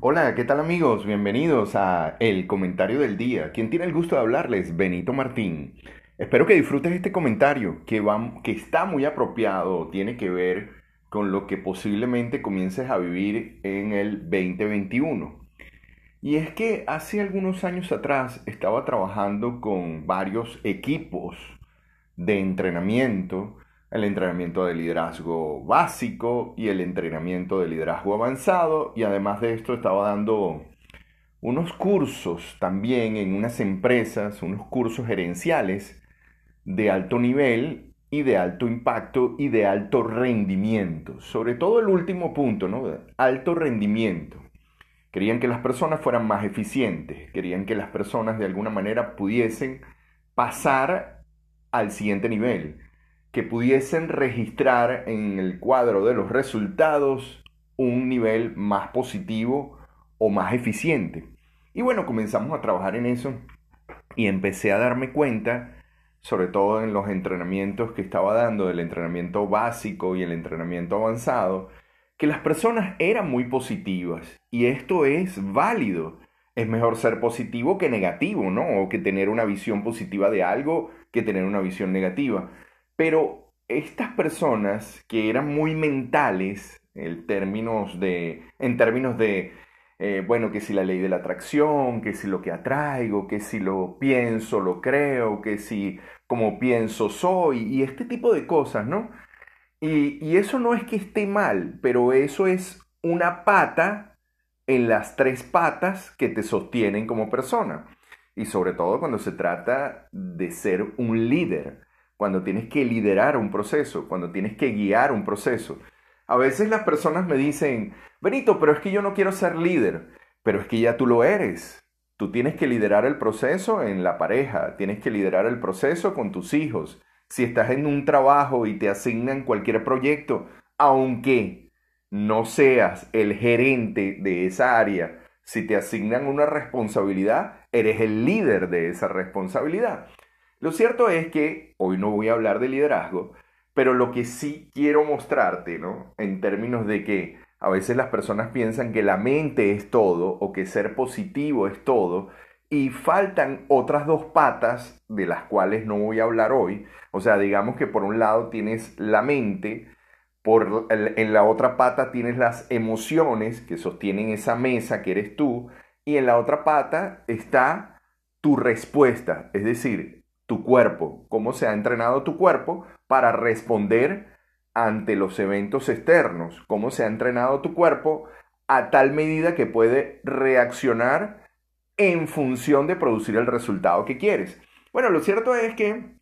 [0.00, 1.04] Hola, ¿qué tal amigos?
[1.04, 3.50] Bienvenidos a El Comentario del Día.
[3.50, 5.74] Quien tiene el gusto de hablarles, Benito Martín.
[6.18, 10.70] Espero que disfrutes este comentario que, va, que está muy apropiado, tiene que ver
[11.08, 15.44] con lo que posiblemente comiences a vivir en el 2021.
[16.22, 21.36] Y es que hace algunos años atrás estaba trabajando con varios equipos
[22.16, 23.56] de entrenamiento
[23.90, 29.74] el entrenamiento de liderazgo básico y el entrenamiento de liderazgo avanzado y además de esto
[29.74, 30.66] estaba dando
[31.40, 36.02] unos cursos también en unas empresas, unos cursos gerenciales
[36.64, 41.20] de alto nivel y de alto impacto y de alto rendimiento.
[41.20, 42.84] Sobre todo el último punto, ¿no?
[43.16, 44.42] Alto rendimiento.
[45.10, 49.80] Querían que las personas fueran más eficientes, querían que las personas de alguna manera pudiesen
[50.34, 51.22] pasar
[51.70, 52.87] al siguiente nivel
[53.32, 57.42] que pudiesen registrar en el cuadro de los resultados
[57.76, 59.78] un nivel más positivo
[60.18, 61.28] o más eficiente.
[61.74, 63.34] Y bueno, comenzamos a trabajar en eso
[64.16, 65.76] y empecé a darme cuenta,
[66.20, 71.68] sobre todo en los entrenamientos que estaba dando, del entrenamiento básico y el entrenamiento avanzado,
[72.16, 76.18] que las personas eran muy positivas y esto es válido.
[76.56, 78.82] Es mejor ser positivo que negativo, ¿no?
[78.82, 82.50] O que tener una visión positiva de algo que tener una visión negativa.
[82.98, 88.42] Pero estas personas que eran muy mentales en términos de,
[90.00, 93.38] eh, bueno, que si la ley de la atracción, que si lo que atraigo, que
[93.38, 98.84] si lo pienso, lo creo, que si como pienso soy, y este tipo de cosas,
[98.84, 99.10] ¿no?
[99.80, 104.18] Y eso no es que esté mal, pero eso es una pata
[104.66, 107.86] en las tres patas que te sostienen como persona.
[108.34, 111.87] Y sobre todo cuando se trata de ser un líder
[112.18, 115.78] cuando tienes que liderar un proceso, cuando tienes que guiar un proceso.
[116.26, 120.10] A veces las personas me dicen, Benito, pero es que yo no quiero ser líder,
[120.42, 121.80] pero es que ya tú lo eres.
[122.16, 126.32] Tú tienes que liderar el proceso en la pareja, tienes que liderar el proceso con
[126.32, 127.00] tus hijos.
[127.28, 131.70] Si estás en un trabajo y te asignan cualquier proyecto, aunque
[132.10, 138.70] no seas el gerente de esa área, si te asignan una responsabilidad, eres el líder
[138.70, 140.08] de esa responsabilidad.
[140.60, 143.32] Lo cierto es que hoy no voy a hablar de liderazgo,
[143.74, 146.14] pero lo que sí quiero mostrarte, ¿no?
[146.18, 150.52] En términos de que a veces las personas piensan que la mente es todo o
[150.52, 152.30] que ser positivo es todo
[152.70, 156.86] y faltan otras dos patas de las cuales no voy a hablar hoy.
[157.12, 159.88] O sea, digamos que por un lado tienes la mente,
[160.42, 165.68] por, en la otra pata tienes las emociones que sostienen esa mesa que eres tú
[166.04, 168.00] y en la otra pata está
[168.40, 170.17] tu respuesta, es decir,
[170.48, 174.28] tu cuerpo, cómo se ha entrenado tu cuerpo para responder
[174.72, 178.24] ante los eventos externos, cómo se ha entrenado tu cuerpo
[178.66, 181.46] a tal medida que puede reaccionar
[181.98, 184.58] en función de producir el resultado que quieres.
[184.90, 186.14] Bueno, lo cierto es que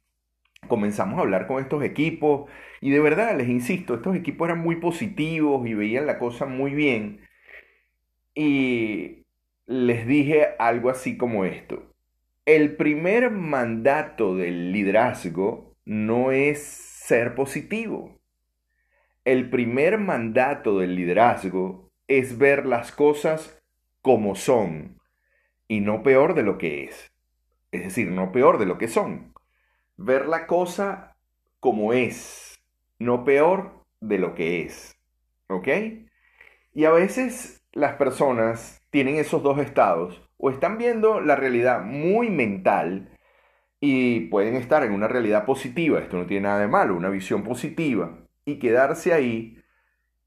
[0.66, 2.50] comenzamos a hablar con estos equipos
[2.80, 6.74] y de verdad, les insisto, estos equipos eran muy positivos y veían la cosa muy
[6.74, 7.20] bien.
[8.34, 9.24] Y
[9.66, 11.95] les dije algo así como esto.
[12.46, 18.20] El primer mandato del liderazgo no es ser positivo.
[19.24, 23.60] El primer mandato del liderazgo es ver las cosas
[24.00, 25.00] como son
[25.66, 27.12] y no peor de lo que es.
[27.72, 29.34] Es decir, no peor de lo que son.
[29.96, 31.16] Ver la cosa
[31.58, 32.60] como es,
[33.00, 34.96] no peor de lo que es.
[35.48, 35.66] ¿Ok?
[36.74, 42.30] Y a veces las personas tienen esos dos estados o están viendo la realidad muy
[42.30, 43.10] mental
[43.80, 47.42] y pueden estar en una realidad positiva, esto no tiene nada de malo, una visión
[47.42, 49.62] positiva, y quedarse ahí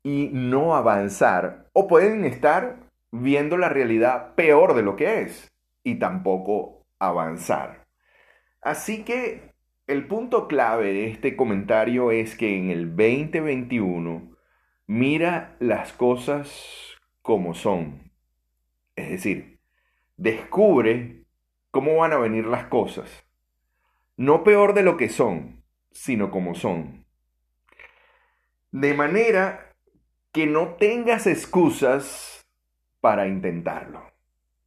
[0.04, 5.52] y no avanzar, o pueden estar viendo la realidad peor de lo que es
[5.84, 7.88] y tampoco avanzar.
[8.62, 9.54] Así que
[9.88, 14.36] el punto clave de este comentario es que en el 2021
[14.86, 18.12] mira las cosas como son.
[18.96, 19.59] Es decir,
[20.20, 21.24] descubre
[21.72, 23.26] cómo van a venir las cosas.
[24.18, 27.06] No peor de lo que son, sino como son.
[28.72, 29.76] De manera
[30.34, 32.46] que no tengas excusas
[33.00, 34.12] para intentarlo,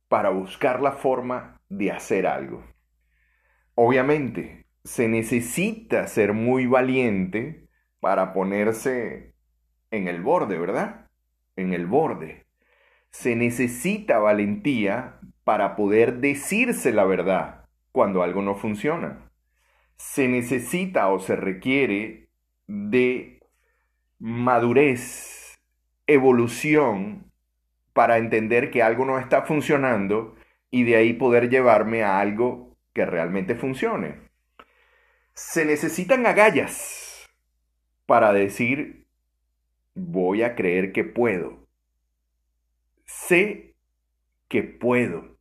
[0.09, 2.65] para buscar la forma de hacer algo.
[3.75, 7.69] Obviamente, se necesita ser muy valiente
[8.01, 9.35] para ponerse
[9.91, 11.11] en el borde, ¿verdad?
[11.57, 12.47] En el borde.
[13.11, 19.31] Se necesita valentía para poder decirse la verdad cuando algo no funciona.
[19.97, 22.29] Se necesita o se requiere
[22.67, 23.41] de
[24.19, 25.59] madurez,
[26.07, 27.31] evolución,
[27.93, 30.35] para entender que algo no está funcionando
[30.71, 34.31] y de ahí poder llevarme a algo que realmente funcione.
[35.35, 37.29] Se necesitan agallas
[38.07, 39.07] para decir
[39.95, 41.67] voy a creer que puedo.
[43.05, 43.75] Sé
[44.49, 45.32] que puedo,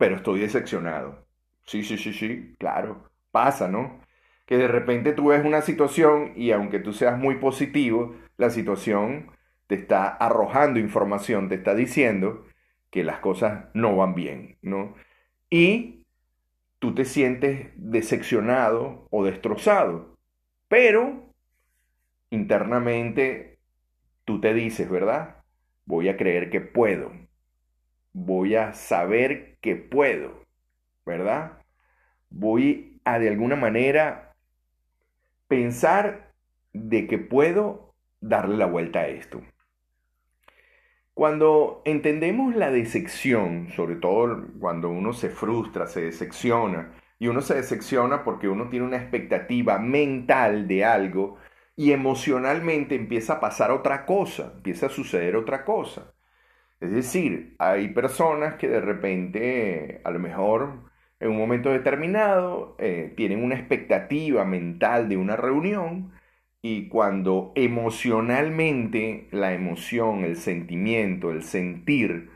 [0.00, 1.26] pero estoy decepcionado.
[1.66, 4.00] Sí, sí, sí, sí, claro, pasa, ¿no?
[4.46, 9.30] Que de repente tú ves una situación y aunque tú seas muy positivo, la situación
[9.66, 12.46] te está arrojando información, te está diciendo
[12.90, 14.94] que las cosas no van bien, ¿no?
[15.50, 16.06] Y
[16.78, 20.16] tú te sientes decepcionado o destrozado,
[20.68, 21.34] pero
[22.30, 23.58] internamente
[24.24, 25.44] tú te dices, ¿verdad?
[25.84, 27.12] Voy a creer que puedo,
[28.12, 30.44] voy a saber que puedo,
[31.04, 31.58] ¿verdad?
[32.30, 34.34] Voy a de alguna manera
[35.48, 36.32] pensar
[36.72, 39.42] de que puedo darle la vuelta a esto.
[41.14, 47.54] Cuando entendemos la decepción, sobre todo cuando uno se frustra, se decepciona, y uno se
[47.54, 51.36] decepciona porque uno tiene una expectativa mental de algo
[51.76, 56.14] y emocionalmente empieza a pasar otra cosa, empieza a suceder otra cosa.
[56.80, 60.90] Es decir, hay personas que de repente, a lo mejor
[61.20, 66.12] en un momento determinado, eh, tienen una expectativa mental de una reunión
[66.62, 72.30] y cuando emocionalmente la emoción, el sentimiento, el sentir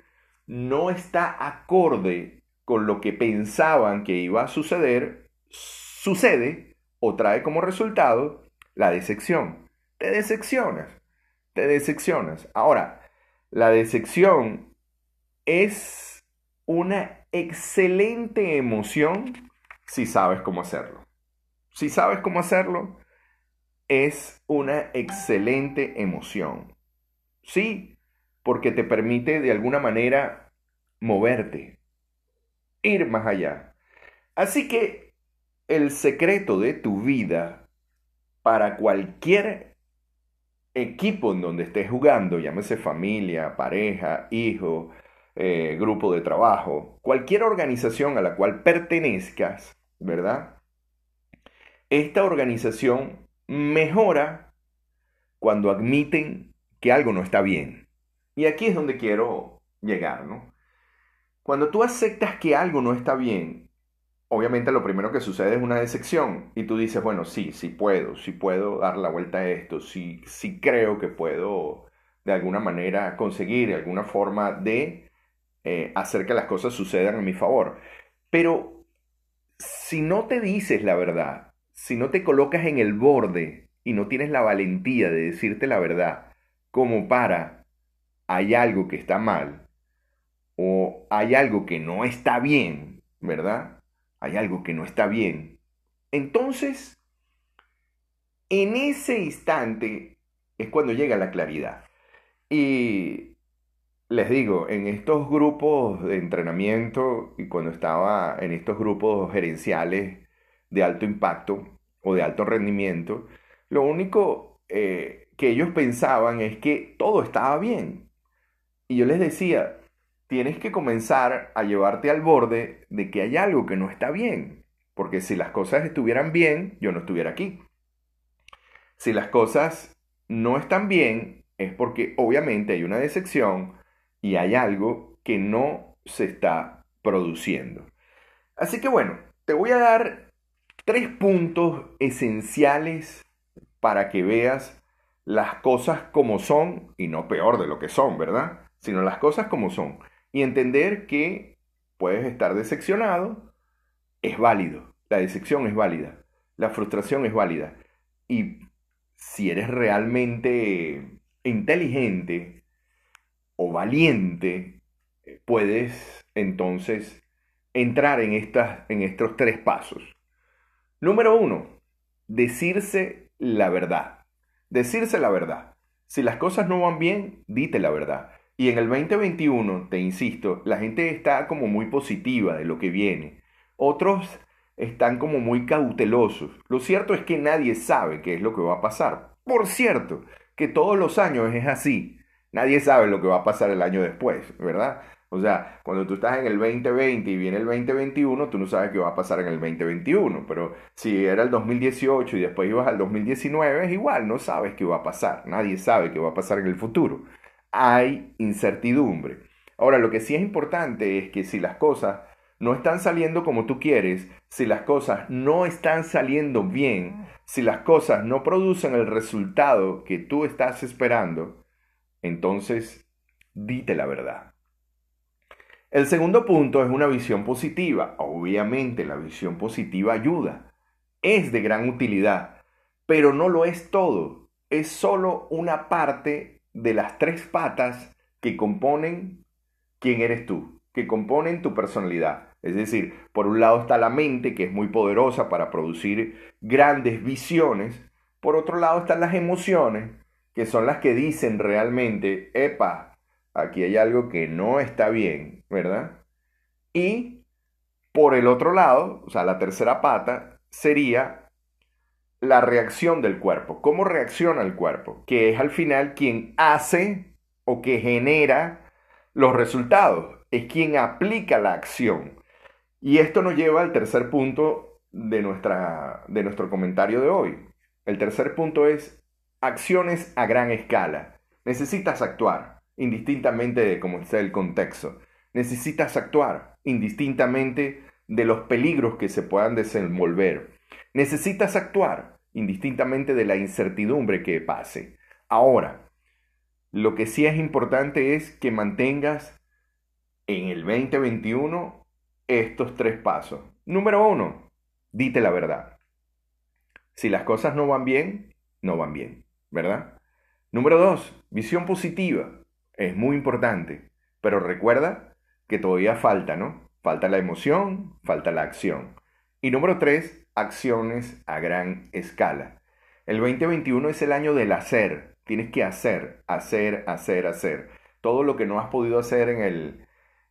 [0.47, 7.61] no está acorde con lo que pensaban que iba a suceder, sucede o trae como
[7.63, 8.45] resultado
[8.75, 9.69] la decepción.
[9.99, 10.89] Te decepcionas,
[11.55, 12.49] te decepcionas.
[12.55, 13.01] Ahora,
[13.55, 14.75] la decepción
[15.47, 16.25] es
[16.67, 19.49] una excelente emoción
[19.87, 21.07] si sabes cómo hacerlo.
[21.73, 22.99] Si sabes cómo hacerlo,
[23.87, 26.75] es una excelente emoción.
[27.45, 27.97] Sí,
[28.43, 30.53] porque te permite de alguna manera
[30.99, 31.79] moverte,
[32.83, 33.77] ir más allá.
[34.35, 35.15] Así que
[35.69, 37.69] el secreto de tu vida
[38.43, 39.74] para cualquier
[40.75, 44.91] equipo en donde estés jugando, llámese familia, pareja, hijo,
[45.37, 50.57] eh, grupo de trabajo, cualquier organización a la cual pertenezcas, ¿verdad?
[51.91, 54.53] Esta organización mejora
[55.39, 57.89] cuando admiten que algo no está bien.
[58.35, 60.53] Y aquí es donde quiero llegar, ¿no?
[61.43, 63.64] Cuando tú aceptas que algo no está bien,
[64.35, 68.17] obviamente lo primero que sucede es una decepción y tú dices, bueno, sí, sí puedo,
[68.17, 71.87] sí puedo dar la vuelta a esto, sí, sí creo que puedo
[72.25, 75.11] de alguna manera conseguir alguna forma de
[75.65, 77.79] eh, hacer que las cosas sucedan a mi favor.
[78.31, 78.85] Pero
[79.59, 84.09] si no te dices la verdad, si no te colocas en el borde y no
[84.09, 86.33] tienes la valentía de decirte la verdad,
[86.71, 87.67] como para
[88.27, 89.69] hay algo que está mal
[90.57, 93.81] o hay algo que no está bien, ¿verdad?
[94.25, 95.61] Hay algo que no está bien.
[96.11, 96.99] Entonces,
[98.49, 100.19] en ese instante
[100.59, 101.85] es cuando llega la claridad.
[102.49, 103.37] Y
[104.09, 110.27] les digo, en estos grupos de entrenamiento y cuando estaba en estos grupos gerenciales
[110.71, 113.27] de alto impacto o de alto rendimiento,
[113.69, 118.11] lo único eh, que ellos pensaban es que todo estaba bien.
[118.89, 119.81] Y yo les decía,
[120.35, 124.65] tienes que comenzar a llevarte al borde de que hay algo que no está bien.
[124.95, 127.61] Porque si las cosas estuvieran bien, yo no estuviera aquí.
[128.97, 133.75] Si las cosas no están bien, es porque obviamente hay una decepción
[134.23, 137.87] y hay algo que no se está produciendo.
[138.57, 140.33] Así que bueno, te voy a dar
[140.85, 143.25] tres puntos esenciales
[143.79, 144.83] para que veas
[145.27, 148.63] las cosas como son y no peor de lo que son, ¿verdad?
[148.81, 150.01] Sino las cosas como son.
[150.35, 151.59] Y entender que
[151.97, 153.55] puedes estar decepcionado,
[154.21, 154.93] es válido.
[155.09, 156.25] La decepción es válida.
[156.57, 157.77] La frustración es válida.
[158.27, 158.59] Y
[159.15, 162.65] si eres realmente inteligente
[163.55, 164.81] o valiente,
[165.45, 167.23] puedes entonces
[167.73, 170.03] entrar en, estas, en estos tres pasos.
[171.01, 171.81] Número uno,
[172.27, 174.27] decirse la verdad.
[174.69, 175.77] Decirse la verdad.
[176.09, 178.33] Si las cosas no van bien, dite la verdad.
[178.57, 182.91] Y en el 2021, te insisto, la gente está como muy positiva de lo que
[182.91, 183.43] viene.
[183.77, 184.39] Otros
[184.77, 186.51] están como muy cautelosos.
[186.69, 189.35] Lo cierto es que nadie sabe qué es lo que va a pasar.
[189.45, 192.21] Por cierto, que todos los años es así.
[192.53, 195.03] Nadie sabe lo que va a pasar el año después, ¿verdad?
[195.31, 198.93] O sea, cuando tú estás en el 2020 y viene el 2021, tú no sabes
[198.93, 202.87] qué va a pasar en el 2021, pero si era el 2018 y después ibas
[202.87, 206.35] al 2019, es igual, no sabes qué va a pasar, nadie sabe qué va a
[206.35, 207.25] pasar en el futuro.
[207.75, 209.43] Hay incertidumbre.
[209.77, 212.21] Ahora, lo que sí es importante es que si las cosas
[212.61, 217.79] no están saliendo como tú quieres, si las cosas no están saliendo bien, si las
[217.79, 221.67] cosas no producen el resultado que tú estás esperando,
[222.23, 223.09] entonces
[223.55, 224.55] dite la verdad.
[225.91, 228.15] El segundo punto es una visión positiva.
[228.19, 230.73] Obviamente la visión positiva ayuda,
[231.23, 232.63] es de gran utilidad,
[233.07, 234.49] pero no lo es todo.
[234.71, 239.45] Es solo una parte de las tres patas que componen
[239.99, 242.49] quién eres tú, que componen tu personalidad.
[242.63, 247.25] Es decir, por un lado está la mente, que es muy poderosa para producir grandes
[247.25, 248.01] visiones.
[248.41, 250.11] Por otro lado están las emociones,
[250.55, 253.17] que son las que dicen realmente, epa,
[253.55, 256.13] aquí hay algo que no está bien, ¿verdad?
[256.93, 257.45] Y
[258.13, 261.44] por el otro lado, o sea, la tercera pata sería
[262.45, 263.81] la reacción del cuerpo.
[263.81, 265.25] ¿Cómo reacciona el cuerpo?
[265.27, 267.35] Que es al final quien hace
[267.65, 268.91] o que genera
[269.33, 270.39] los resultados.
[270.51, 272.41] Es quien aplica la acción.
[273.01, 277.59] Y esto nos lleva al tercer punto de, nuestra, de nuestro comentario de hoy.
[278.05, 279.23] El tercer punto es
[279.61, 281.41] acciones a gran escala.
[281.65, 285.19] Necesitas actuar, indistintamente de cómo sea el contexto.
[285.53, 290.71] Necesitas actuar, indistintamente de los peligros que se puedan desenvolver.
[291.13, 295.19] Necesitas actuar, indistintamente de la incertidumbre que pase.
[295.49, 296.11] Ahora,
[296.93, 299.61] lo que sí es importante es que mantengas
[300.47, 302.07] en el 2021
[302.47, 303.61] estos tres pasos.
[303.85, 304.71] Número uno,
[305.13, 305.99] dite la verdad.
[307.15, 310.19] Si las cosas no van bien, no van bien, ¿verdad?
[310.73, 312.61] Número dos, visión positiva.
[312.95, 316.89] Es muy importante, pero recuerda que todavía falta, ¿no?
[317.03, 319.15] Falta la emoción, falta la acción.
[319.61, 322.83] Y número tres, acciones a gran escala.
[323.27, 325.37] El 2021 es el año del hacer.
[325.45, 327.91] Tienes que hacer, hacer, hacer, hacer.
[328.21, 330.07] Todo lo que no has podido hacer en el,